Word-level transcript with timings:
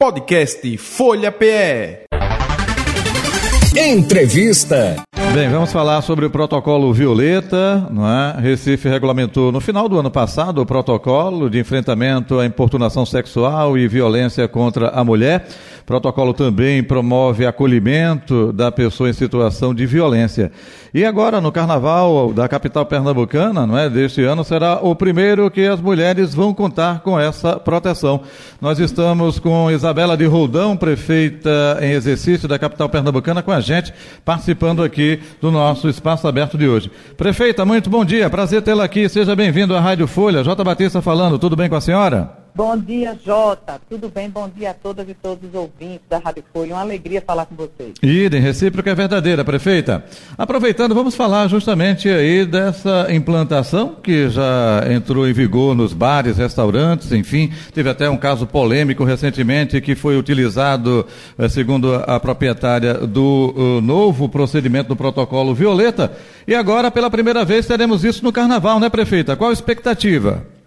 Podcast 0.00 0.78
Folha 0.78 1.32
PE. 1.32 2.06
Entrevista. 3.76 5.02
Bem, 5.34 5.48
vamos 5.50 5.72
falar 5.72 6.02
sobre 6.02 6.24
o 6.24 6.30
protocolo 6.30 6.92
Violeta, 6.94 7.84
não 7.90 8.08
é? 8.08 8.40
Recife 8.40 8.88
regulamentou 8.88 9.50
no 9.50 9.60
final 9.60 9.88
do 9.88 9.98
ano 9.98 10.08
passado 10.08 10.62
o 10.62 10.66
protocolo 10.66 11.50
de 11.50 11.58
enfrentamento 11.58 12.38
à 12.38 12.46
importunação 12.46 13.04
sexual 13.04 13.76
e 13.76 13.88
violência 13.88 14.46
contra 14.46 14.90
a 14.90 15.02
mulher. 15.02 15.48
Protocolo 15.88 16.34
também 16.34 16.82
promove 16.82 17.46
acolhimento 17.46 18.52
da 18.52 18.70
pessoa 18.70 19.08
em 19.08 19.14
situação 19.14 19.74
de 19.74 19.86
violência. 19.86 20.52
E 20.92 21.02
agora, 21.02 21.40
no 21.40 21.50
carnaval 21.50 22.30
da 22.30 22.46
capital 22.46 22.84
pernambucana, 22.84 23.66
não 23.66 23.78
é? 23.78 23.88
Deste 23.88 24.22
ano, 24.22 24.44
será 24.44 24.80
o 24.82 24.94
primeiro 24.94 25.50
que 25.50 25.66
as 25.66 25.80
mulheres 25.80 26.34
vão 26.34 26.52
contar 26.52 27.00
com 27.00 27.18
essa 27.18 27.56
proteção. 27.56 28.20
Nós 28.60 28.78
estamos 28.78 29.38
com 29.38 29.70
Isabela 29.70 30.14
de 30.14 30.26
Roldão, 30.26 30.76
prefeita 30.76 31.78
em 31.80 31.92
exercício 31.92 32.46
da 32.46 32.58
capital 32.58 32.90
pernambucana, 32.90 33.42
com 33.42 33.50
a 33.50 33.60
gente, 33.60 33.90
participando 34.26 34.82
aqui 34.82 35.18
do 35.40 35.50
nosso 35.50 35.88
espaço 35.88 36.28
aberto 36.28 36.58
de 36.58 36.68
hoje. 36.68 36.90
Prefeita, 37.16 37.64
muito 37.64 37.88
bom 37.88 38.04
dia, 38.04 38.28
prazer 38.28 38.60
tê-la 38.60 38.84
aqui, 38.84 39.08
seja 39.08 39.34
bem-vindo 39.34 39.74
à 39.74 39.80
Rádio 39.80 40.06
Folha. 40.06 40.44
J. 40.44 40.62
Batista 40.62 41.00
falando, 41.00 41.38
tudo 41.38 41.56
bem 41.56 41.70
com 41.70 41.76
a 41.76 41.80
senhora? 41.80 42.46
Bom 42.58 42.76
dia, 42.76 43.16
Jota. 43.24 43.80
Tudo 43.88 44.08
bem? 44.08 44.28
Bom 44.28 44.48
dia 44.48 44.70
a 44.72 44.74
todas 44.74 45.08
e 45.08 45.14
todos 45.14 45.48
os 45.48 45.54
ouvintes 45.54 46.00
da 46.10 46.18
Rádio 46.18 46.42
Folha. 46.52 46.74
Uma 46.74 46.80
alegria 46.80 47.22
falar 47.24 47.46
com 47.46 47.54
vocês. 47.54 47.94
Idem, 48.02 48.40
recíproca 48.40 48.90
é 48.90 48.96
verdadeira, 48.96 49.44
prefeita. 49.44 50.04
Aproveitando, 50.36 50.92
vamos 50.92 51.14
falar 51.14 51.46
justamente 51.46 52.08
aí 52.08 52.44
dessa 52.44 53.06
implantação 53.14 53.94
que 54.02 54.28
já 54.28 54.82
entrou 54.92 55.28
em 55.28 55.32
vigor 55.32 55.72
nos 55.76 55.92
bares, 55.92 56.36
restaurantes, 56.36 57.12
enfim. 57.12 57.52
Teve 57.72 57.90
até 57.90 58.10
um 58.10 58.16
caso 58.16 58.44
polêmico 58.44 59.04
recentemente 59.04 59.80
que 59.80 59.94
foi 59.94 60.18
utilizado, 60.18 61.06
eh, 61.38 61.48
segundo 61.48 61.94
a 61.94 62.18
proprietária, 62.18 62.94
do 62.94 63.54
uh, 63.56 63.80
novo 63.80 64.28
procedimento 64.28 64.88
do 64.88 64.96
protocolo 64.96 65.54
Violeta. 65.54 66.12
E 66.44 66.56
agora, 66.56 66.90
pela 66.90 67.08
primeira 67.08 67.44
vez, 67.44 67.68
teremos 67.68 68.04
isso 68.04 68.24
no 68.24 68.32
carnaval, 68.32 68.80
né, 68.80 68.88
prefeita? 68.88 69.36
Qual 69.36 69.50
a 69.50 69.52
expectativa? 69.52 70.57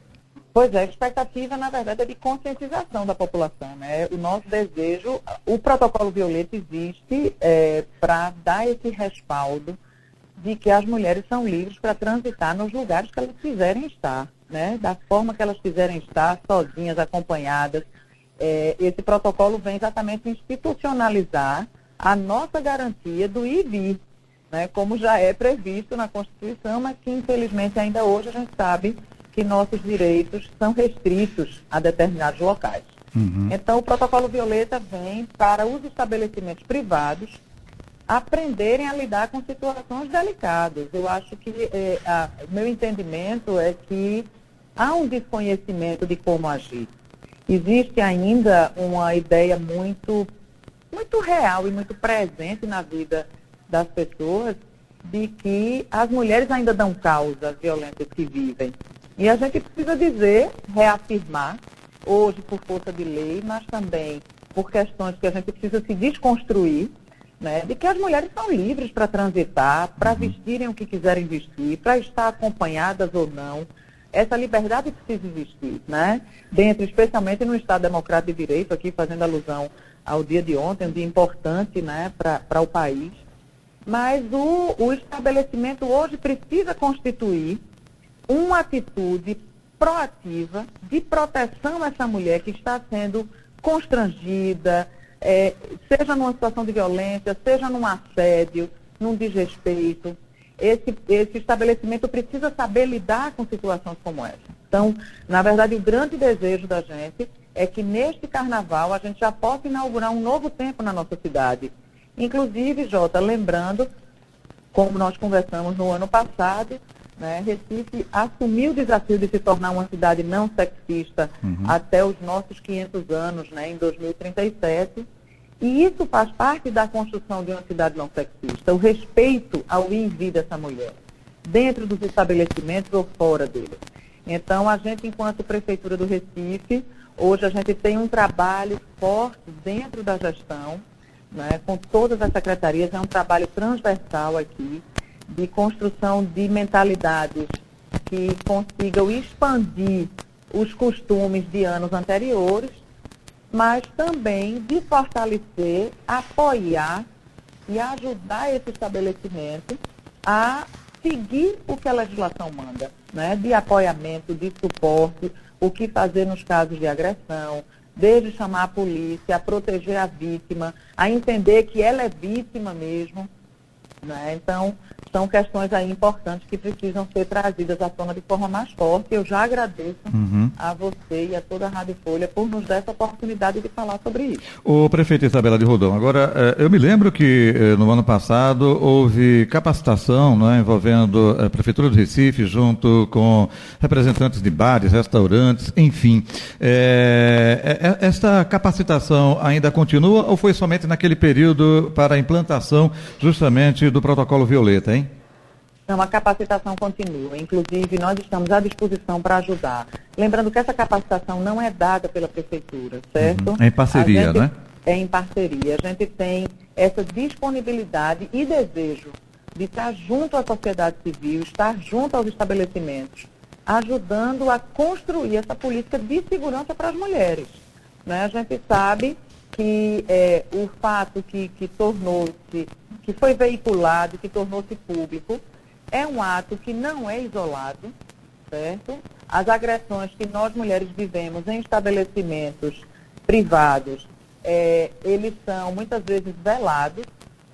Pois 0.53 0.73
é, 0.73 0.81
a 0.81 0.85
expectativa, 0.85 1.55
na 1.55 1.69
verdade, 1.69 2.01
é 2.01 2.05
de 2.05 2.15
conscientização 2.15 3.05
da 3.05 3.15
população. 3.15 3.75
Né? 3.77 4.07
O 4.11 4.17
nosso 4.17 4.47
desejo, 4.49 5.21
o 5.45 5.57
protocolo 5.57 6.11
Violeta 6.11 6.57
existe 6.57 7.33
é, 7.39 7.85
para 8.01 8.33
dar 8.43 8.67
esse 8.67 8.89
respaldo 8.89 9.77
de 10.37 10.55
que 10.55 10.69
as 10.69 10.83
mulheres 10.83 11.23
são 11.29 11.47
livres 11.47 11.79
para 11.79 11.95
transitar 11.95 12.55
nos 12.55 12.73
lugares 12.73 13.09
que 13.11 13.19
elas 13.19 13.35
quiserem 13.41 13.85
estar, 13.85 14.27
né? 14.49 14.77
da 14.81 14.97
forma 15.07 15.33
que 15.33 15.41
elas 15.41 15.59
quiserem 15.59 15.99
estar, 15.99 16.39
sozinhas, 16.45 16.99
acompanhadas. 16.99 17.83
É, 18.37 18.75
esse 18.79 19.01
protocolo 19.01 19.57
vem 19.57 19.77
exatamente 19.77 20.27
institucionalizar 20.27 21.67
a 21.97 22.15
nossa 22.15 22.59
garantia 22.59 23.27
do 23.29 23.45
ir 23.45 23.99
né? 24.51 24.67
como 24.67 24.97
já 24.97 25.17
é 25.17 25.31
previsto 25.31 25.95
na 25.95 26.09
Constituição, 26.09 26.81
mas 26.81 26.97
que 27.01 27.09
infelizmente 27.09 27.79
ainda 27.79 28.03
hoje 28.03 28.29
a 28.29 28.31
gente 28.33 28.51
sabe 28.57 28.97
que 29.31 29.43
nossos 29.43 29.81
direitos 29.81 30.49
são 30.59 30.73
restritos 30.73 31.61
a 31.69 31.79
determinados 31.79 32.39
locais. 32.39 32.83
Uhum. 33.15 33.49
Então, 33.51 33.79
o 33.79 33.83
protocolo 33.83 34.27
Violeta 34.27 34.79
vem 34.79 35.25
para 35.37 35.65
os 35.65 35.83
estabelecimentos 35.83 36.63
privados 36.63 37.29
aprenderem 38.07 38.87
a 38.87 38.93
lidar 38.93 39.29
com 39.29 39.41
situações 39.41 40.09
delicadas. 40.09 40.87
Eu 40.93 41.07
acho 41.07 41.35
que 41.37 41.69
é, 41.71 41.97
a, 42.05 42.29
meu 42.49 42.67
entendimento 42.67 43.57
é 43.57 43.73
que 43.73 44.25
há 44.75 44.93
um 44.93 45.07
desconhecimento 45.07 46.05
de 46.05 46.15
como 46.15 46.47
agir. 46.47 46.87
Existe 47.47 48.01
ainda 48.01 48.71
uma 48.75 49.15
ideia 49.15 49.57
muito, 49.57 50.27
muito 50.91 51.19
real 51.19 51.67
e 51.67 51.71
muito 51.71 51.93
presente 51.93 52.65
na 52.65 52.81
vida 52.81 53.27
das 53.69 53.87
pessoas 53.87 54.55
de 55.05 55.27
que 55.27 55.87
as 55.89 56.09
mulheres 56.09 56.51
ainda 56.51 56.73
dão 56.73 56.93
causa 56.93 57.49
às 57.49 57.57
violências 57.57 58.07
que 58.13 58.25
vivem. 58.25 58.73
E 59.21 59.29
a 59.29 59.35
gente 59.35 59.59
precisa 59.59 59.95
dizer, 59.95 60.49
reafirmar, 60.73 61.59
hoje 62.07 62.41
por 62.41 62.59
força 62.65 62.91
de 62.91 63.03
lei, 63.03 63.39
mas 63.45 63.63
também 63.67 64.19
por 64.49 64.71
questões 64.71 65.15
que 65.15 65.27
a 65.27 65.29
gente 65.29 65.51
precisa 65.51 65.79
se 65.79 65.93
desconstruir, 65.93 66.89
né, 67.39 67.59
de 67.59 67.75
que 67.75 67.85
as 67.85 67.95
mulheres 67.99 68.31
são 68.33 68.51
livres 68.51 68.89
para 68.89 69.07
transitar, 69.07 69.89
para 69.89 70.13
uhum. 70.13 70.17
vestirem 70.17 70.67
o 70.69 70.73
que 70.73 70.87
quiserem 70.87 71.27
vestir, 71.27 71.77
para 71.77 71.99
estar 71.99 72.29
acompanhadas 72.29 73.11
ou 73.13 73.27
não. 73.27 73.67
Essa 74.11 74.35
liberdade 74.35 74.91
precisa 74.91 75.27
existir, 75.27 75.79
né? 75.87 76.21
Dentro, 76.51 76.83
especialmente 76.83 77.45
no 77.45 77.53
Estado 77.53 77.83
Democrático 77.83 78.33
de 78.33 78.47
Direito, 78.47 78.73
aqui 78.73 78.91
fazendo 78.91 79.21
alusão 79.21 79.69
ao 80.03 80.23
dia 80.23 80.41
de 80.41 80.57
ontem, 80.57 80.87
um 80.87 80.91
dia 80.91 81.05
importante 81.05 81.79
né, 81.79 82.11
para 82.17 82.59
o 82.59 82.65
país. 82.65 83.11
Mas 83.85 84.25
o, 84.33 84.75
o 84.79 84.91
estabelecimento 84.91 85.85
hoje 85.85 86.17
precisa 86.17 86.73
constituir 86.73 87.61
uma 88.27 88.59
atitude 88.59 89.37
proativa 89.77 90.65
de 90.83 91.01
proteção 91.01 91.81
a 91.83 91.87
essa 91.87 92.07
mulher 92.07 92.41
que 92.41 92.51
está 92.51 92.79
sendo 92.89 93.27
constrangida, 93.61 94.87
é, 95.19 95.53
seja 95.87 96.15
numa 96.15 96.31
situação 96.31 96.65
de 96.65 96.71
violência, 96.71 97.37
seja 97.43 97.69
num 97.69 97.85
assédio, 97.85 98.69
num 98.99 99.15
desrespeito. 99.15 100.15
Esse, 100.57 100.95
esse 101.09 101.39
estabelecimento 101.39 102.07
precisa 102.07 102.53
saber 102.55 102.85
lidar 102.85 103.31
com 103.31 103.45
situações 103.45 103.97
como 104.03 104.25
essa. 104.25 104.37
Então, 104.67 104.95
na 105.27 105.41
verdade, 105.41 105.75
o 105.75 105.79
grande 105.79 106.15
desejo 106.15 106.67
da 106.67 106.81
gente 106.81 107.27
é 107.53 107.65
que 107.65 107.83
neste 107.83 108.27
carnaval 108.27 108.93
a 108.93 108.97
gente 108.97 109.19
já 109.19 109.31
possa 109.31 109.67
inaugurar 109.67 110.11
um 110.11 110.21
novo 110.21 110.49
tempo 110.49 110.83
na 110.83 110.93
nossa 110.93 111.17
cidade. 111.21 111.71
Inclusive, 112.17 112.87
Jota, 112.87 113.19
lembrando, 113.19 113.87
como 114.71 114.97
nós 114.97 115.17
conversamos 115.17 115.75
no 115.75 115.91
ano 115.91 116.07
passado, 116.07 116.79
né? 117.21 117.43
Recife 117.45 118.05
assumiu 118.11 118.71
o 118.71 118.73
desafio 118.73 119.19
de 119.19 119.27
se 119.27 119.37
tornar 119.37 119.69
uma 119.69 119.87
cidade 119.87 120.23
não 120.23 120.49
sexista 120.49 121.29
uhum. 121.43 121.63
até 121.67 122.03
os 122.03 122.15
nossos 122.19 122.59
500 122.59 123.09
anos, 123.11 123.51
né, 123.51 123.69
em 123.69 123.77
2037. 123.77 125.05
E 125.61 125.83
isso 125.83 126.07
faz 126.07 126.31
parte 126.31 126.71
da 126.71 126.87
construção 126.87 127.45
de 127.45 127.51
uma 127.51 127.61
cidade 127.61 127.95
não 127.95 128.09
sexista, 128.13 128.73
o 128.73 128.77
respeito 128.77 129.63
ao 129.69 129.93
ir 129.93 130.05
e 130.05 130.09
vir 130.09 130.31
dessa 130.31 130.57
mulher, 130.57 130.91
dentro 131.47 131.85
dos 131.85 132.01
estabelecimentos 132.01 132.91
ou 132.91 133.07
fora 133.15 133.45
deles. 133.45 133.77
Então, 134.25 134.67
a 134.67 134.75
gente, 134.77 135.05
enquanto 135.05 135.43
Prefeitura 135.43 135.95
do 135.95 136.07
Recife, 136.07 136.83
hoje 137.15 137.45
a 137.45 137.49
gente 137.49 137.75
tem 137.75 137.99
um 137.99 138.07
trabalho 138.07 138.81
forte 138.97 139.51
dentro 139.63 140.01
da 140.01 140.17
gestão, 140.17 140.81
né, 141.31 141.61
com 141.67 141.77
todas 141.77 142.19
as 142.19 142.31
secretarias, 142.31 142.91
é 142.91 142.99
um 142.99 143.05
trabalho 143.05 143.45
transversal 143.45 144.37
aqui, 144.37 144.81
de 145.35 145.47
construção 145.47 146.23
de 146.23 146.47
mentalidades 146.47 147.47
que 148.05 148.29
consigam 148.45 149.09
expandir 149.09 150.07
os 150.53 150.73
costumes 150.73 151.49
de 151.49 151.63
anos 151.63 151.93
anteriores, 151.93 152.71
mas 153.51 153.83
também 153.95 154.61
de 154.61 154.81
fortalecer, 154.81 155.91
apoiar 156.07 157.05
e 157.67 157.79
ajudar 157.79 158.53
esse 158.53 158.69
estabelecimento 158.69 159.77
a 160.25 160.65
seguir 161.01 161.57
o 161.67 161.75
que 161.75 161.87
a 161.87 161.93
legislação 161.93 162.51
manda, 162.51 162.91
né? 163.13 163.35
de 163.35 163.53
apoiamento, 163.53 164.33
de 164.33 164.51
suporte, 164.61 165.31
o 165.59 165.69
que 165.69 165.87
fazer 165.87 166.25
nos 166.25 166.43
casos 166.43 166.79
de 166.79 166.87
agressão, 166.87 167.63
desde 167.95 168.31
chamar 168.31 168.63
a 168.63 168.67
polícia, 168.67 169.35
a 169.35 169.39
proteger 169.39 169.97
a 169.97 170.05
vítima, 170.05 170.73
a 170.95 171.09
entender 171.09 171.63
que 171.63 171.81
ela 171.81 172.03
é 172.03 172.09
vítima 172.09 172.73
mesmo. 172.73 173.27
Né? 174.03 174.39
Então, 174.41 174.75
são 175.11 175.27
questões 175.27 175.71
aí 175.73 175.91
importantes 175.91 176.47
que 176.49 176.57
precisam 176.57 177.07
ser 177.13 177.25
trazidas 177.25 177.79
à 177.81 177.89
tona 177.89 178.13
de 178.13 178.21
forma 178.21 178.47
mais 178.47 178.71
forte. 178.71 179.07
Eu 179.11 179.25
já 179.25 179.43
agradeço 179.43 179.97
uhum. 180.11 180.49
a 180.57 180.73
você 180.73 181.27
e 181.31 181.35
a 181.35 181.41
toda 181.41 181.67
a 181.67 181.69
Rádio 181.69 181.95
Folha 182.03 182.27
por 182.27 182.47
nos 182.47 182.65
dar 182.65 182.77
essa 182.77 182.91
oportunidade 182.91 183.59
de 183.59 183.69
falar 183.69 183.99
sobre 184.03 184.23
isso. 184.23 184.41
O 184.63 184.89
prefeito 184.89 185.25
Isabela 185.25 185.59
de 185.59 185.65
Rodão, 185.65 185.95
agora, 185.95 186.31
eh, 186.35 186.55
eu 186.59 186.69
me 186.69 186.77
lembro 186.77 187.11
que 187.11 187.53
eh, 187.55 187.75
no 187.75 187.91
ano 187.91 188.03
passado 188.03 188.65
houve 188.81 189.45
capacitação 189.47 190.37
né, 190.37 190.59
envolvendo 190.59 191.37
a 191.39 191.49
Prefeitura 191.49 191.89
do 191.89 191.95
Recife 191.95 192.45
junto 192.45 193.07
com 193.11 193.49
representantes 193.79 194.41
de 194.41 194.49
bares, 194.49 194.91
restaurantes, 194.91 195.73
enfim. 195.75 196.23
É, 196.59 197.97
esta 197.99 198.43
capacitação 198.45 199.37
ainda 199.41 199.69
continua 199.69 200.23
ou 200.23 200.37
foi 200.37 200.53
somente 200.53 200.87
naquele 200.87 201.15
período 201.15 201.91
para 201.93 202.15
a 202.15 202.17
implantação 202.17 202.91
justamente 203.19 203.90
do 203.91 204.01
protocolo 204.01 204.45
Violeta, 204.45 204.95
hein? 204.95 205.09
Então, 205.83 206.01
a 206.01 206.07
capacitação 206.07 206.75
continua. 206.75 207.37
Inclusive, 207.37 207.99
nós 207.99 208.17
estamos 208.17 208.49
à 208.49 208.59
disposição 208.59 209.21
para 209.21 209.37
ajudar. 209.37 209.87
Lembrando 210.17 210.49
que 210.49 210.57
essa 210.57 210.73
capacitação 210.73 211.41
não 211.41 211.61
é 211.61 211.69
dada 211.69 212.07
pela 212.07 212.27
prefeitura, 212.27 213.01
certo? 213.11 213.49
Uhum. 213.49 213.57
É 213.59 213.67
em 213.67 213.71
parceria, 213.71 214.31
né? 214.31 214.51
É 214.85 214.95
em 214.95 215.07
parceria. 215.07 215.77
A 215.81 215.87
gente 215.87 216.05
tem 216.05 216.47
essa 216.75 217.03
disponibilidade 217.03 218.29
e 218.31 218.45
desejo 218.45 219.11
de 219.55 219.65
estar 219.65 219.93
junto 219.93 220.37
à 220.37 220.43
sociedade 220.45 220.95
civil, 221.03 221.41
estar 221.41 221.77
junto 221.77 222.15
aos 222.15 222.27
estabelecimentos, 222.27 223.25
ajudando 223.65 224.49
a 224.49 224.59
construir 224.59 225.35
essa 225.35 225.53
política 225.53 225.99
de 225.99 226.23
segurança 226.29 226.73
para 226.73 226.89
as 226.89 226.95
mulheres. 226.95 227.47
Né? 228.05 228.23
A 228.23 228.27
gente 228.27 228.61
sabe 228.67 229.17
que 229.51 230.05
é, 230.07 230.45
o 230.53 230.69
fato 230.81 231.21
que, 231.21 231.49
que 231.49 231.67
tornou-se, 231.67 232.67
que 233.03 233.13
foi 233.13 233.33
veiculado, 233.33 234.17
que 234.17 234.29
tornou-se 234.29 234.75
público, 234.75 235.39
é 235.91 236.07
um 236.07 236.21
ato 236.21 236.55
que 236.55 236.73
não 236.73 237.09
é 237.09 237.19
isolado, 237.19 237.93
certo? 238.49 238.97
As 239.27 239.47
agressões 239.47 240.11
que 240.11 240.25
nós 240.25 240.53
mulheres 240.53 240.89
vivemos 240.95 241.47
em 241.47 241.59
estabelecimentos 241.59 242.81
privados, 243.27 244.07
é, 244.43 244.91
eles 245.03 245.33
são 245.45 245.73
muitas 245.73 246.03
vezes 246.03 246.33
velados, 246.43 247.05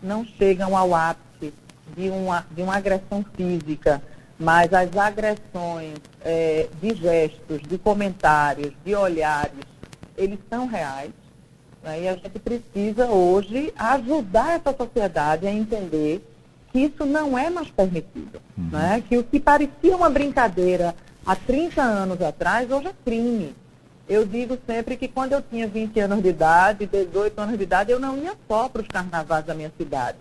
não 0.02 0.24
chegam 0.24 0.78
ao 0.78 0.94
ápice 0.94 1.54
de 1.96 2.10
uma, 2.10 2.46
de 2.52 2.62
uma 2.62 2.78
agressão 2.78 3.26
física, 3.36 4.02
mas 4.40 4.72
as 4.72 4.96
agressões 4.96 5.96
é, 6.22 6.68
de 6.80 6.96
gestos, 6.96 7.62
de 7.64 7.78
comentários, 7.78 8.74
de 8.86 8.96
olhares, 8.96 9.66
eles 10.16 10.40
são 10.50 10.68
reais. 10.68 11.12
Né? 11.88 12.02
E 12.02 12.08
a 12.10 12.16
gente 12.16 12.40
precisa 12.40 13.08
hoje 13.08 13.74
ajudar 13.78 14.56
essa 14.60 14.76
sociedade 14.76 15.48
a 15.48 15.52
entender 15.52 16.22
que 16.72 16.80
isso 16.80 17.06
não 17.06 17.38
é 17.38 17.50
mais 17.50 17.70
permitido. 17.70 18.42
Uhum. 18.58 18.70
Né? 18.72 19.04
Que 19.08 19.18
o 19.18 19.24
que 19.24 19.40
parecia 19.40 19.96
uma 19.96 20.10
brincadeira 20.10 20.94
há 21.26 21.34
30 21.34 21.82
anos 21.82 22.22
atrás, 22.22 22.70
hoje 22.70 22.88
é 22.88 22.94
crime. 23.06 23.56
Eu 24.08 24.26
digo 24.26 24.58
sempre 24.68 24.98
que 24.98 25.08
quando 25.08 25.32
eu 25.32 25.42
tinha 25.42 25.68
20 25.68 25.98
anos 26.02 26.22
de 26.22 26.30
idade, 26.30 26.86
18 26.86 27.40
anos 27.40 27.58
de 27.58 27.64
idade, 27.64 27.92
eu 27.92 28.00
não 28.00 28.18
ia 28.18 28.34
só 28.48 28.68
para 28.68 28.82
os 28.82 28.88
carnavais 28.88 29.46
da 29.46 29.54
minha 29.54 29.72
cidade. 29.78 30.20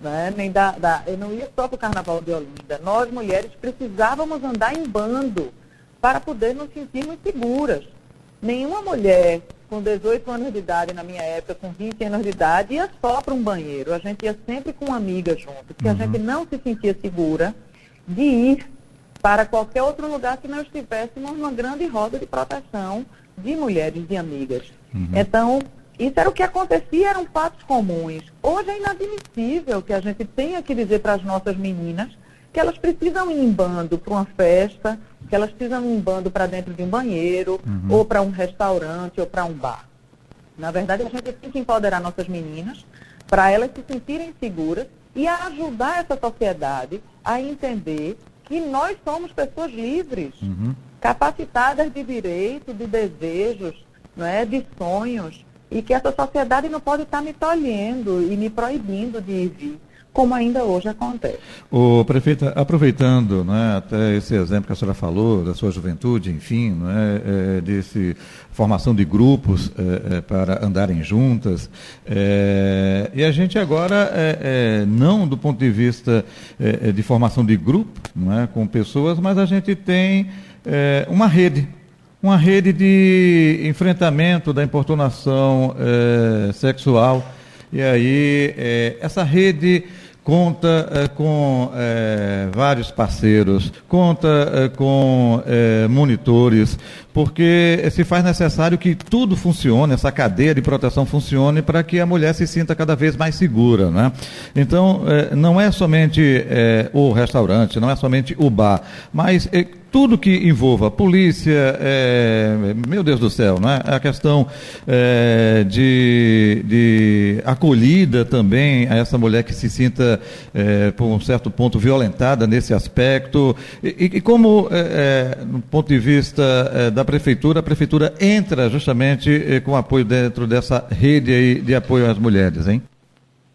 Né? 0.00 0.34
Nem 0.36 0.50
da, 0.50 0.72
da, 0.72 1.02
eu 1.06 1.16
não 1.16 1.32
ia 1.32 1.48
só 1.54 1.68
para 1.68 1.76
o 1.76 1.78
carnaval 1.78 2.20
de 2.20 2.32
Olinda. 2.32 2.80
Nós, 2.82 3.10
mulheres, 3.12 3.52
precisávamos 3.60 4.42
andar 4.42 4.76
em 4.76 4.86
bando 4.86 5.52
para 6.00 6.20
poder 6.20 6.54
nos 6.54 6.72
sentirmos 6.72 7.16
seguras. 7.24 7.84
Nenhuma 8.42 8.82
mulher 8.82 9.40
com 9.68 9.82
18 9.82 10.30
anos 10.30 10.52
de 10.52 10.58
idade, 10.58 10.94
na 10.94 11.02
minha 11.02 11.22
época, 11.22 11.54
com 11.54 11.70
20 11.72 12.04
anos 12.04 12.22
de 12.22 12.30
idade, 12.30 12.74
ia 12.74 12.88
só 13.00 13.20
para 13.20 13.34
um 13.34 13.42
banheiro. 13.42 13.92
A 13.92 13.98
gente 13.98 14.24
ia 14.24 14.36
sempre 14.46 14.72
com 14.72 14.86
uma 14.86 14.96
amiga 14.96 15.36
junto, 15.36 15.74
porque 15.74 15.88
uhum. 15.88 15.94
a 15.94 15.94
gente 15.94 16.18
não 16.18 16.46
se 16.46 16.58
sentia 16.62 16.96
segura 17.00 17.54
de 18.06 18.22
ir 18.22 18.66
para 19.20 19.44
qualquer 19.44 19.82
outro 19.82 20.10
lugar 20.10 20.36
que 20.36 20.46
nós 20.46 20.62
estivéssemos 20.62 21.32
numa 21.32 21.50
grande 21.50 21.86
roda 21.86 22.18
de 22.18 22.26
proteção 22.26 23.04
de 23.36 23.56
mulheres, 23.56 24.06
de 24.06 24.16
amigas. 24.16 24.62
Uhum. 24.94 25.08
Então, 25.14 25.58
isso 25.98 26.14
era 26.16 26.28
o 26.28 26.32
que 26.32 26.42
acontecia, 26.42 27.10
eram 27.10 27.26
fatos 27.26 27.62
comuns. 27.64 28.22
Hoje 28.42 28.70
é 28.70 28.78
inadmissível 28.78 29.82
que 29.82 29.92
a 29.92 30.00
gente 30.00 30.24
tenha 30.24 30.62
que 30.62 30.74
dizer 30.74 31.00
para 31.00 31.14
as 31.14 31.24
nossas 31.24 31.56
meninas 31.56 32.10
que 32.56 32.60
elas 32.60 32.78
precisam 32.78 33.30
ir 33.30 33.38
em 33.38 33.52
bando 33.52 33.98
para 33.98 34.14
uma 34.14 34.24
festa, 34.24 34.98
que 35.28 35.34
elas 35.34 35.50
precisam 35.50 35.84
ir 35.84 35.94
em 35.94 36.00
bando 36.00 36.30
para 36.30 36.46
dentro 36.46 36.72
de 36.72 36.82
um 36.82 36.88
banheiro, 36.88 37.60
uhum. 37.66 37.94
ou 37.94 38.02
para 38.02 38.22
um 38.22 38.30
restaurante, 38.30 39.20
ou 39.20 39.26
para 39.26 39.44
um 39.44 39.52
bar. 39.52 39.86
Na 40.56 40.70
verdade, 40.70 41.02
a 41.02 41.08
gente 41.10 41.34
tem 41.34 41.50
que 41.50 41.58
empoderar 41.58 42.00
nossas 42.00 42.26
meninas 42.26 42.86
para 43.26 43.50
elas 43.50 43.70
se 43.74 43.84
sentirem 43.86 44.32
seguras 44.40 44.86
e 45.14 45.28
ajudar 45.28 45.98
essa 45.98 46.18
sociedade 46.18 47.02
a 47.22 47.38
entender 47.38 48.16
que 48.44 48.58
nós 48.58 48.96
somos 49.04 49.30
pessoas 49.32 49.70
livres, 49.70 50.32
uhum. 50.40 50.74
capacitadas 50.98 51.92
de 51.92 52.02
direito, 52.02 52.72
de 52.72 52.86
desejos, 52.86 53.84
não 54.16 54.24
é, 54.24 54.46
de 54.46 54.64
sonhos, 54.78 55.44
e 55.70 55.82
que 55.82 55.92
essa 55.92 56.10
sociedade 56.10 56.70
não 56.70 56.80
pode 56.80 57.02
estar 57.02 57.20
me 57.20 57.34
tolhendo 57.34 58.22
e 58.22 58.34
me 58.34 58.48
proibindo 58.48 59.20
de 59.20 59.32
ir 59.32 59.78
como 60.16 60.34
ainda 60.34 60.64
hoje 60.64 60.88
acontece. 60.88 61.38
O 61.70 62.02
prefeita, 62.06 62.48
aproveitando 62.56 63.44
né, 63.44 63.76
até 63.76 64.16
esse 64.16 64.34
exemplo 64.34 64.66
que 64.66 64.72
a 64.72 64.74
senhora 64.74 64.94
falou, 64.94 65.44
da 65.44 65.52
sua 65.52 65.70
juventude, 65.70 66.30
enfim, 66.30 66.70
né, 66.70 67.20
é, 67.58 67.60
desse 67.60 68.16
formação 68.50 68.94
de 68.94 69.04
grupos 69.04 69.70
é, 69.76 70.16
é, 70.16 70.20
para 70.22 70.64
andarem 70.64 71.04
juntas, 71.04 71.68
é, 72.06 73.10
e 73.14 73.22
a 73.22 73.30
gente 73.30 73.58
agora, 73.58 74.10
é, 74.14 74.38
é, 74.80 74.86
não 74.86 75.28
do 75.28 75.36
ponto 75.36 75.58
de 75.58 75.70
vista 75.70 76.24
de 76.94 77.02
formação 77.02 77.44
de 77.44 77.54
grupo, 77.54 78.00
não 78.14 78.40
é, 78.40 78.46
com 78.46 78.66
pessoas, 78.66 79.20
mas 79.20 79.36
a 79.36 79.44
gente 79.44 79.74
tem 79.74 80.30
uma 81.08 81.26
rede, 81.26 81.68
uma 82.22 82.38
rede 82.38 82.72
de 82.72 83.60
enfrentamento 83.64 84.54
da 84.54 84.64
importunação 84.64 85.76
sexual, 86.54 87.22
e 87.72 87.82
aí 87.82 88.54
essa 89.00 89.22
rede 89.22 89.84
conta 90.26 90.88
é, 90.90 91.06
com 91.06 91.70
é, 91.76 92.48
vários 92.52 92.90
parceiros, 92.90 93.72
conta 93.86 94.26
é, 94.52 94.68
com 94.68 95.40
monitores, 95.88 96.76
porque 97.16 97.82
se 97.92 98.04
faz 98.04 98.22
necessário 98.22 98.76
que 98.76 98.94
tudo 98.94 99.38
funcione, 99.38 99.94
essa 99.94 100.12
cadeia 100.12 100.54
de 100.54 100.60
proteção 100.60 101.06
funcione 101.06 101.62
para 101.62 101.82
que 101.82 101.98
a 101.98 102.04
mulher 102.04 102.34
se 102.34 102.46
sinta 102.46 102.74
cada 102.74 102.94
vez 102.94 103.16
mais 103.16 103.36
segura. 103.36 103.90
Né? 103.90 104.12
Então, 104.54 105.00
não 105.34 105.58
é 105.58 105.70
somente 105.70 106.44
o 106.92 107.12
restaurante, 107.12 107.80
não 107.80 107.90
é 107.90 107.96
somente 107.96 108.36
o 108.38 108.50
bar, 108.50 108.82
mas 109.14 109.48
tudo 109.96 110.18
que 110.18 110.46
envolva 110.46 110.90
polícia, 110.90 111.74
é, 111.80 112.54
meu 112.86 113.02
Deus 113.02 113.18
do 113.18 113.30
céu, 113.30 113.58
não 113.58 113.70
é? 113.70 113.80
A 113.82 113.98
questão 113.98 114.46
é, 114.86 115.64
de, 115.66 116.62
de, 116.66 117.42
acolhida 117.46 118.22
também 118.22 118.86
a 118.88 118.96
essa 118.96 119.16
mulher 119.16 119.42
que 119.42 119.54
se 119.54 119.70
sinta, 119.70 120.20
é, 120.52 120.90
por 120.90 121.06
um 121.06 121.18
certo 121.18 121.50
ponto, 121.50 121.78
violentada 121.78 122.46
nesse 122.46 122.74
aspecto. 122.74 123.56
E, 123.82 124.10
e 124.16 124.20
como, 124.20 124.68
do 125.46 125.60
ponto 125.70 125.88
de 125.88 125.98
vista 125.98 126.90
da 126.92 127.02
prefeitura, 127.06 127.60
a 127.60 127.62
prefeitura 127.62 128.14
entra 128.20 128.68
justamente 128.68 129.60
com 129.64 129.74
apoio 129.74 130.04
dentro 130.04 130.46
dessa 130.46 130.86
rede 130.90 131.32
aí 131.32 131.60
de 131.60 131.74
apoio 131.74 132.10
às 132.10 132.18
mulheres, 132.18 132.68
hein? 132.68 132.82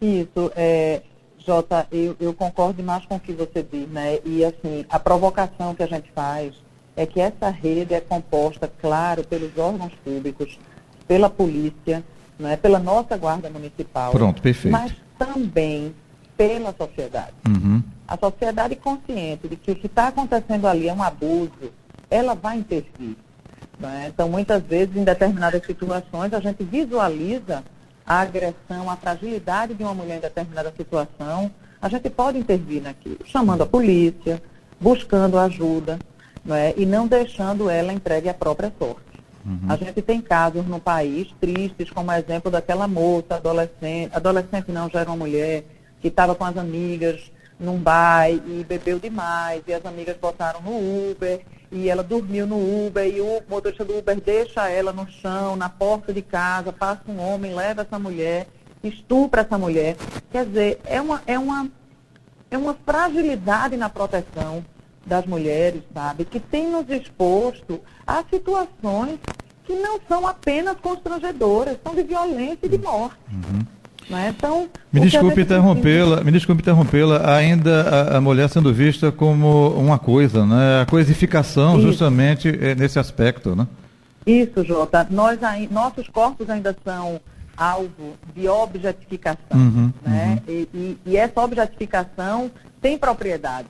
Isso. 0.02 0.52
É, 0.56 1.02
Jota, 1.46 1.88
eu, 1.92 2.16
eu 2.20 2.34
concordo 2.34 2.82
mais 2.84 3.06
com 3.06 3.16
o 3.16 3.20
que 3.20 3.34
você 3.34 3.64
diz, 3.64 3.88
né? 3.90 4.20
E 4.26 4.44
assim, 4.44 4.86
a 4.90 5.00
provocação 5.00 5.76
que 5.76 5.84
a 5.84 5.88
gente 5.88 6.12
faz 6.14 6.54
é 6.96 7.06
que 7.06 7.20
essa 7.20 7.50
rede 7.50 7.94
é 7.94 8.02
composta, 8.02 8.72
claro, 8.82 9.24
pelos 9.24 9.58
órgãos 9.58 9.94
públicos, 10.04 10.60
pela 11.08 11.30
polícia, 11.30 12.04
né? 12.38 12.58
pela 12.58 12.80
nossa 12.80 13.18
guarda 13.18 13.50
municipal. 13.50 14.12
Pronto, 14.12 14.42
perfeito. 14.42 14.72
Mas 14.72 14.94
também 15.18 15.94
pela 16.38 16.74
sociedade. 16.74 17.34
Uhum. 17.48 17.84
A 18.08 18.18
sociedade 18.18 18.76
consciente 18.76 19.48
de 19.48 19.56
que 19.56 19.72
o 19.72 19.76
que 19.76 19.86
está 19.86 20.08
acontecendo 20.08 20.68
ali 20.68 20.90
é 20.90 20.94
um 20.94 21.04
abuso, 21.04 21.72
ela 22.10 22.34
vai 22.34 22.58
intervir. 22.58 23.16
Né? 23.82 24.12
Então, 24.14 24.30
muitas 24.30 24.62
vezes, 24.64 24.96
em 24.96 25.04
determinadas 25.04 25.66
situações, 25.66 26.34
a 26.34 26.40
gente 26.40 26.64
visualiza 26.64 27.64
a 28.06 28.22
agressão, 28.22 28.90
a 28.90 28.96
fragilidade 28.96 29.74
de 29.74 29.84
uma 29.84 29.94
mulher 29.94 30.18
em 30.18 30.22
determinada 30.22 30.72
situação, 30.76 31.52
a 31.82 31.90
gente 31.90 32.10
pode 32.10 32.38
intervir 32.38 32.82
naquilo, 32.82 33.18
chamando 33.26 33.64
a 33.64 33.66
polícia, 33.66 34.42
buscando 34.80 35.38
ajuda, 35.40 35.98
não 36.46 36.56
é? 36.56 36.74
e 36.78 36.86
não 36.86 37.08
deixando 37.08 37.70
ela 37.70 37.92
entregue 37.92 38.30
à 38.30 38.34
própria 38.34 38.72
sorte. 38.78 39.12
Uhum. 39.44 39.60
A 39.68 39.76
gente 39.76 40.02
tem 40.02 40.22
casos 40.22 40.66
no 40.68 40.80
país 40.80 41.34
tristes, 41.40 41.90
como 41.90 42.12
o 42.12 42.14
exemplo 42.14 42.52
daquela 42.52 42.88
moça, 42.88 43.36
adolescente, 43.36 44.16
adolescente 44.16 44.72
não, 44.72 44.90
já 44.90 45.00
era 45.00 45.10
uma 45.10 45.18
mulher, 45.18 45.64
que 46.00 46.08
estava 46.08 46.36
com 46.36 46.46
as 46.46 46.58
amigas 46.58 47.32
num 47.60 47.78
bar 47.78 48.30
e 48.30 48.66
bebeu 48.68 49.00
demais, 49.00 49.62
e 49.68 49.74
as 49.74 49.86
amigas 49.86 50.18
botaram 50.18 50.62
no 50.62 51.12
Uber, 51.12 51.42
e 51.72 51.90
ela 51.90 52.04
dormiu 52.04 52.46
no 52.46 52.86
Uber 52.86 53.08
e 53.08 53.22
o 53.22 53.42
motorista 53.48 53.86
do 53.86 53.98
Uber 53.98 54.20
deixa 54.20 54.70
ela 54.70 54.92
no 54.92 55.08
chão, 55.10 55.56
na 55.56 55.70
porta 55.70 56.14
de 56.14 56.22
casa, 56.22 56.74
passa 56.74 57.02
um 57.08 57.20
homem, 57.20 57.56
leva 57.56 57.84
essa 57.84 57.98
mulher, 57.98 58.48
estupra 58.84 59.42
essa 59.42 59.58
mulher. 59.58 59.96
Quer 60.30 60.46
dizer, 60.46 60.82
é 60.84 61.00
uma, 61.00 61.22
é 61.26 61.40
uma, 61.40 61.70
é 62.50 62.58
uma 62.58 62.74
fragilidade 62.86 63.78
na 63.78 63.90
proteção 63.90 64.66
das 65.06 65.26
mulheres, 65.26 65.82
sabe, 65.94 66.26
que 66.26 66.40
tem 66.40 66.70
nos 66.70 66.90
exposto 66.90 67.82
a 68.06 68.24
situações 68.30 69.20
que 69.64 69.74
não 69.74 70.00
são 70.08 70.28
apenas 70.28 70.78
constrangedoras, 70.80 71.78
são 71.84 71.96
de 71.96 72.04
violência 72.04 72.66
e 72.66 72.70
de 72.70 72.78
morte. 72.78 73.18
Uhum. 73.32 73.66
Né? 74.10 74.34
Então, 74.36 74.68
me 74.92 75.00
desculpe 75.02 75.42
interrompê-la, 75.42 76.24
me 76.24 76.32
desculpe 76.32 76.62
interrompê-la, 76.62 77.36
ainda 77.36 77.82
a, 77.82 78.18
a, 78.18 78.22
mulher 78.22 78.50
sendo 78.50 78.74
vista 78.74 79.12
como 79.12 79.70
uma 79.70 79.98
coisa, 79.98 80.46
né? 80.46 80.82
A 80.82 80.86
coisificação 80.86 81.78
Isso. 81.78 81.88
justamente 81.88 82.50
é 82.50 82.76
nesse 82.76 83.00
aspecto, 83.00 83.56
né? 83.56 83.68
Isso, 84.26 84.64
Jota. 84.64 85.08
Nós, 85.10 85.40
nossos 85.70 86.08
corpos 86.10 86.50
ainda 86.50 86.76
são 86.84 87.20
alvo 87.56 88.16
de 88.36 88.48
objetificação, 88.48 89.40
uhum, 89.54 89.94
né? 90.04 90.42
Uhum. 90.48 90.54
E, 90.54 90.70
e, 90.74 90.98
e 91.06 91.18
essa 91.18 91.42
objetificação 91.42 92.52
tem 92.82 92.98
propriedade 92.98 93.68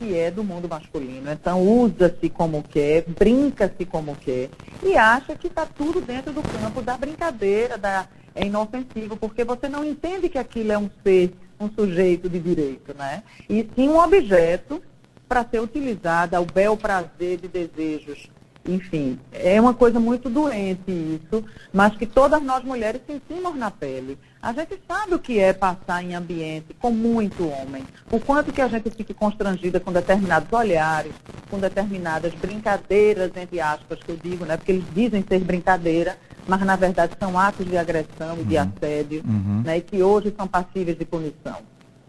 que 0.00 0.16
é 0.16 0.30
do 0.30 0.42
mundo 0.42 0.66
masculino. 0.66 1.30
Então 1.30 1.60
usa-se 1.60 2.30
como 2.30 2.62
quer, 2.62 3.04
brinca-se 3.06 3.84
como 3.84 4.16
quer 4.16 4.48
e 4.82 4.96
acha 4.96 5.36
que 5.36 5.46
está 5.46 5.66
tudo 5.66 6.00
dentro 6.00 6.32
do 6.32 6.42
campo 6.42 6.80
da 6.80 6.96
brincadeira, 6.96 7.76
da 7.76 8.06
é 8.40 8.46
inofensivo, 8.46 9.16
porque 9.16 9.44
você 9.44 9.68
não 9.68 9.84
entende 9.84 10.28
que 10.28 10.38
aquilo 10.38 10.72
é 10.72 10.78
um 10.78 10.90
ser, 11.02 11.32
um 11.58 11.70
sujeito 11.70 12.28
de 12.28 12.38
direito, 12.38 12.94
né? 12.96 13.22
E 13.48 13.68
sim 13.74 13.88
um 13.88 13.98
objeto 13.98 14.82
para 15.28 15.44
ser 15.44 15.60
utilizado 15.60 16.34
ao 16.34 16.44
bel 16.44 16.76
prazer 16.76 17.38
de 17.38 17.48
desejos 17.48 18.28
enfim, 18.64 19.18
é 19.32 19.60
uma 19.60 19.72
coisa 19.72 19.98
muito 19.98 20.28
doente 20.28 20.90
isso, 20.90 21.44
mas 21.72 21.96
que 21.96 22.06
todas 22.06 22.42
nós 22.42 22.62
mulheres 22.62 23.00
sentimos 23.06 23.56
na 23.56 23.70
pele. 23.70 24.18
A 24.42 24.54
gente 24.54 24.80
sabe 24.88 25.14
o 25.14 25.18
que 25.18 25.38
é 25.38 25.52
passar 25.52 26.02
em 26.02 26.14
ambiente 26.14 26.74
com 26.80 26.90
muito 26.90 27.46
homem, 27.46 27.84
o 28.10 28.18
quanto 28.18 28.50
que 28.50 28.62
a 28.62 28.68
gente 28.68 28.90
fica 28.90 29.12
constrangida 29.12 29.78
com 29.78 29.92
determinados 29.92 30.50
olhares, 30.50 31.12
com 31.50 31.58
determinadas 31.58 32.32
brincadeiras, 32.34 33.30
entre 33.36 33.60
aspas, 33.60 33.98
que 34.00 34.08
eu 34.08 34.16
digo, 34.16 34.46
né? 34.46 34.56
Porque 34.56 34.72
eles 34.72 34.84
dizem 34.94 35.22
ser 35.28 35.40
brincadeira, 35.40 36.16
mas 36.48 36.58
na 36.62 36.74
verdade 36.74 37.12
são 37.20 37.38
atos 37.38 37.66
de 37.66 37.76
agressão 37.76 38.38
e 38.40 38.44
de 38.44 38.56
uhum. 38.56 38.62
assédio, 38.62 39.22
uhum. 39.26 39.62
né? 39.62 39.76
E 39.76 39.82
que 39.82 40.02
hoje 40.02 40.32
são 40.34 40.48
passíveis 40.48 40.96
de 40.96 41.04
punição. 41.04 41.58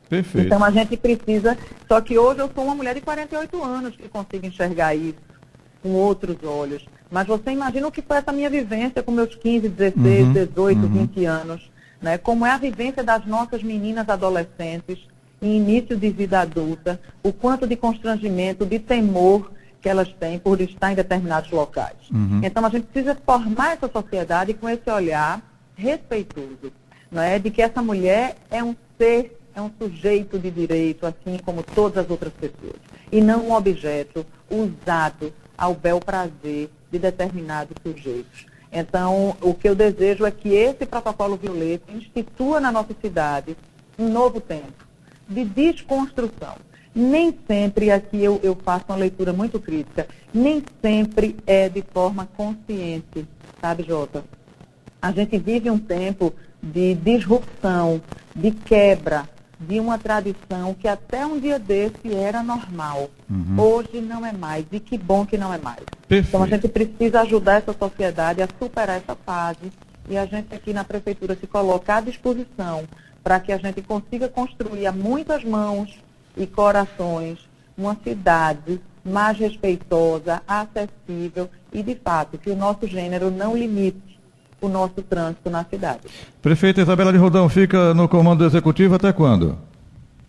Perfeito. 0.08 0.46
Então 0.46 0.64
a 0.64 0.72
gente 0.72 0.96
precisa, 0.96 1.58
só 1.86 2.00
que 2.00 2.18
hoje 2.18 2.40
eu 2.40 2.50
sou 2.56 2.64
uma 2.64 2.76
mulher 2.76 2.96
de 2.96 3.02
48 3.02 3.62
anos 3.62 3.96
que 3.98 4.08
consigo 4.08 4.46
enxergar 4.46 4.96
isso 4.96 5.20
com 5.84 5.90
outros 5.90 6.38
olhos. 6.44 6.86
Mas 7.10 7.28
você 7.28 7.52
imagina 7.52 7.88
o 7.88 7.92
que 7.92 8.02
foi 8.02 8.18
essa 8.18 8.32
minha 8.32 8.50
vivência 8.50 9.04
com 9.04 9.12
meus 9.12 9.36
15, 9.36 9.68
16, 9.68 10.28
uhum, 10.28 10.34
18, 10.34 10.80
uhum. 10.80 10.88
20 10.88 11.26
anos. 11.26 11.72
Né? 12.02 12.18
Como 12.18 12.46
é 12.46 12.52
a 12.52 12.58
vivência 12.58 13.04
das 13.04 13.26
nossas 13.26 13.62
meninas 13.62 14.10
adolescentes 14.10 15.00
em 15.42 15.58
início 15.58 15.98
de 15.98 16.10
vida 16.10 16.40
adulta, 16.40 17.00
o 17.24 17.34
quanto 17.34 17.68
de 17.68 17.76
constrangimento, 17.76 18.66
de 18.66 18.80
temor 18.80 19.52
que 19.82 19.90
elas 19.90 20.14
têm 20.14 20.38
por 20.38 20.62
estar 20.62 20.92
em 20.92 20.96
determinados 20.96 21.50
locais. 21.50 21.98
Uhum. 22.12 22.42
Então 22.44 22.64
a 22.64 22.70
gente 22.70 22.86
precisa 22.86 23.18
formar 23.26 23.74
essa 23.74 23.90
sociedade 23.90 24.54
com 24.54 24.70
esse 24.70 24.90
olhar 24.90 25.42
respeitoso, 25.76 26.72
não 27.12 27.22
é? 27.22 27.40
De 27.40 27.50
que 27.50 27.62
essa 27.62 27.82
mulher 27.82 28.36
é 28.52 28.64
um 28.64 28.76
ser, 28.98 29.40
é 29.56 29.62
um 29.62 29.72
sujeito 29.80 30.38
de 30.38 30.52
direito, 30.52 31.08
assim 31.08 31.40
como 31.44 31.64
todas 31.64 32.06
as 32.06 32.12
outras 32.12 32.32
pessoas, 32.34 32.80
e 33.12 33.20
não 33.20 33.48
um 33.48 33.54
objeto 33.54 34.24
usado 34.50 35.34
ao 35.58 35.74
bel 35.74 36.00
prazer 36.00 36.70
de 36.92 37.00
determinados 37.00 37.76
sujeitos. 37.84 38.46
Então, 38.72 39.36
o 39.42 39.54
que 39.54 39.68
eu 39.68 39.76
desejo 39.76 40.26
é 40.26 40.32
que 40.32 40.50
esse 40.50 40.86
protocolo 40.86 41.36
violeta 41.36 41.92
institua 41.92 42.60
na 42.60 42.72
nossa 42.72 42.96
cidade 43.02 43.58
um 44.00 44.10
novo 44.10 44.40
tempo 44.40 44.86
de 45.28 45.44
desconstrução. 45.44 46.56
Nem 46.94 47.38
sempre, 47.48 47.90
aqui 47.90 48.22
eu, 48.22 48.40
eu 48.44 48.56
faço 48.56 48.86
uma 48.90 48.98
leitura 48.98 49.32
muito 49.32 49.60
crítica, 49.60 50.08
nem 50.34 50.64
sempre 50.82 51.38
é 51.46 51.70
de 51.70 51.82
forma 51.82 52.28
consciente, 52.36 53.26
sabe, 53.62 53.84
Jota? 53.84 54.24
A 55.02 55.12
gente 55.12 55.38
vive 55.38 55.70
um 55.70 55.80
tempo 55.80 56.34
de 56.62 56.94
disrupção, 56.96 58.02
de 58.36 58.52
quebra, 58.52 59.28
de 59.60 59.80
uma 59.80 59.98
tradição 59.98 60.74
que 60.74 60.88
até 60.88 61.26
um 61.26 61.40
dia 61.40 61.58
desse 61.58 62.14
era 62.14 62.44
normal. 62.44 63.10
Uhum. 63.30 63.60
Hoje 63.60 64.02
não 64.02 64.26
é 64.26 64.32
mais. 64.32 64.66
E 64.72 64.80
que 64.80 64.98
bom 64.98 65.26
que 65.26 65.38
não 65.38 65.54
é 65.54 65.58
mais. 65.58 65.84
Perfeito. 66.12 66.28
Então 66.28 66.44
a 66.44 66.48
gente 66.48 66.68
precisa 66.68 67.22
ajudar 67.22 67.54
essa 67.54 67.74
sociedade 67.74 68.42
a 68.42 68.48
superar 68.60 68.98
essa 68.98 69.16
fase. 69.26 69.72
E 70.10 70.18
a 70.18 70.26
gente 70.26 70.54
aqui 70.54 70.74
na 70.74 70.84
prefeitura 70.84 71.38
se 71.40 71.48
coloca 71.48 71.96
à 71.96 72.02
disposição 72.02 72.84
para 73.24 73.40
que 73.40 73.54
a 73.54 73.58
gente 73.58 73.82
consiga 73.82 74.28
construir 74.28 74.88
a 74.88 74.92
muitas 74.92 75.42
mãos 75.46 75.98
e 76.36 76.46
corações 76.46 77.40
uma 77.78 77.96
cidade 78.04 78.82
mais 79.06 79.38
respeitosa, 79.38 80.42
acessível 80.46 81.50
e, 81.72 81.82
de 81.82 81.96
fato, 81.96 82.38
que 82.38 82.50
o 82.50 82.56
nosso 82.58 82.86
gênero 82.88 83.32
não 83.32 83.56
limite 83.56 84.20
o 84.60 84.68
nosso 84.68 85.02
trânsito 85.02 85.50
na 85.50 85.64
cidade. 85.64 86.02
Prefeita 86.42 86.82
Isabela 86.82 87.14
de 87.14 87.18
Rodão 87.18 87.48
fica 87.48 87.94
no 87.94 88.10
comando 88.10 88.44
executivo 88.44 88.96
até 88.96 89.14
quando? 89.14 89.58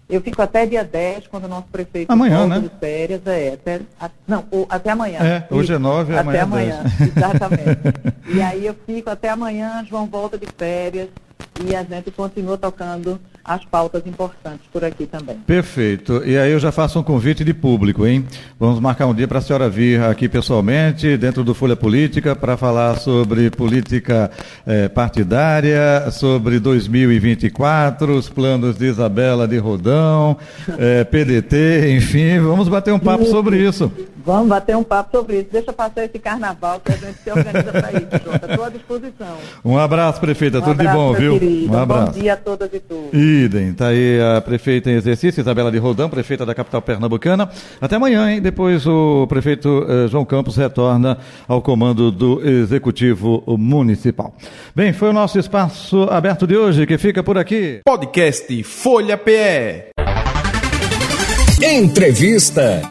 Eu 0.09 0.21
fico 0.21 0.43
até 0.43 0.67
dia 0.67 0.85
10, 0.85 1.29
quando 1.29 1.45
o 1.45 1.49
nosso 1.49 1.69
prefeito 1.69 2.11
amanhã, 2.11 2.47
né? 2.47 2.61
de 2.61 2.69
férias. 2.79 3.21
É, 3.27 3.55
até, 3.55 3.81
a, 4.01 4.11
não, 4.27 4.45
o, 4.51 4.67
até 4.69 4.91
amanhã. 4.91 5.21
É, 5.21 5.47
hoje 5.51 5.73
é 5.73 5.79
9, 5.79 6.17
amanhã 6.17 6.31
Até 6.31 6.41
amanhã, 6.41 6.83
10. 6.99 7.17
exatamente. 7.17 7.81
e 8.35 8.43
aí 8.43 8.67
eu 8.67 8.77
fico 8.87 9.09
até 9.09 9.31
amanhã, 9.31 9.85
João 9.89 10.07
volta 10.07 10.37
de 10.37 10.47
férias 10.57 11.09
e 11.65 11.75
a 11.75 11.83
gente 11.83 12.11
continua 12.11 12.59
tocando 12.59 13.21
as 13.45 13.65
pautas 13.65 14.07
importantes 14.07 14.67
por 14.73 14.85
aqui 14.85 15.07
também. 15.07 15.37
Perfeito. 15.47 16.23
E 16.25 16.37
aí 16.37 16.53
eu 16.53 16.59
já 16.59 16.71
faço 16.71 16.99
um 16.99 17.03
convite 17.03 17.45
de 17.45 17.53
público, 17.53 18.07
hein? 18.07 18.25
Vamos 18.59 18.79
marcar 18.81 19.07
um 19.07 19.15
dia 19.15 19.27
para 19.27 19.39
a 19.39 19.43
senhora 19.43 19.69
vir 19.69 20.01
aqui 20.03 20.29
pessoalmente, 20.29 21.17
dentro 21.17 21.43
do 21.43 21.55
Folha 21.55 21.77
Política, 21.77 22.37
para 22.37 22.57
falar 22.57 22.97
sobre 22.99 23.51
política 23.51 24.31
eh, 24.67 24.89
partidária, 24.89 26.11
sobre 26.11 26.61
2024, 26.61 28.17
os 28.17 28.29
planos 28.29 28.77
de 28.77 28.87
Isabela 28.87 29.49
de 29.49 29.59
Rodão, 29.59 30.37
eh, 30.79 31.05
PDT, 31.05 31.95
enfim, 31.97 32.39
vamos 32.39 32.69
bater 32.69 32.93
um 32.93 32.99
papo 32.99 33.25
sobre 33.27 33.59
isso. 33.59 33.91
Vamos 34.25 34.49
bater 34.49 34.77
um 34.77 34.83
papo 34.83 35.17
sobre 35.17 35.41
isso. 35.41 35.49
Deixa 35.53 35.73
passar 35.73 36.05
esse 36.05 36.19
carnaval 36.19 36.81
que 36.81 36.93
a 36.93 36.97
gente 36.97 37.19
se 37.23 37.31
organiza 37.31 37.73
para 37.73 37.93
isso, 37.93 38.25
Jota. 38.25 38.47
Estou 38.51 38.65
à 38.65 38.69
disposição. 38.69 39.37
Um 39.65 39.79
abraço, 39.79 40.21
prefeita. 40.21 40.59
Um 40.59 40.63
Tudo 40.63 40.73
abraço, 40.81 40.91
de 40.91 40.97
bom, 40.97 41.13
viu? 41.13 41.39
Querido. 41.39 41.73
Um 41.73 41.79
abraço. 41.79 42.13
Bom 42.13 42.21
dia 42.21 42.33
a 42.35 42.37
todas 42.37 42.71
e 42.73 42.81
todos. 42.81 43.13
Idem. 43.13 43.71
Está 43.71 43.89
aí 43.89 44.21
a 44.21 44.41
prefeita 44.41 44.91
em 44.91 44.95
exercício, 44.95 45.41
Isabela 45.41 45.71
de 45.71 45.79
Rodão, 45.79 46.09
prefeita 46.09 46.47
da 46.47 46.55
capital 46.55 46.83
pernambucana. 46.83 47.49
Até 47.81 47.97
amanhã, 47.97 48.31
hein? 48.31 48.41
Depois 48.41 48.87
o 48.87 49.27
prefeito 49.27 49.87
eh, 49.89 50.09
João 50.09 50.25
Campos 50.25 50.57
retorna 50.57 51.19
ao 51.49 51.61
comando 51.61 52.11
do 52.11 52.47
Executivo 52.47 53.43
Municipal. 53.59 54.35
Bem, 54.75 54.93
foi 54.93 55.09
o 55.09 55.13
nosso 55.13 55.39
espaço 55.39 56.05
aberto 56.05 56.47
de 56.47 56.57
hoje 56.57 56.87
que 56.87 56.99
fica 56.99 57.23
por 57.23 57.37
aqui. 57.39 57.81
Podcast 57.85 58.63
Folha 58.63 59.17
PE. 59.17 59.93
Entrevista. 61.63 62.83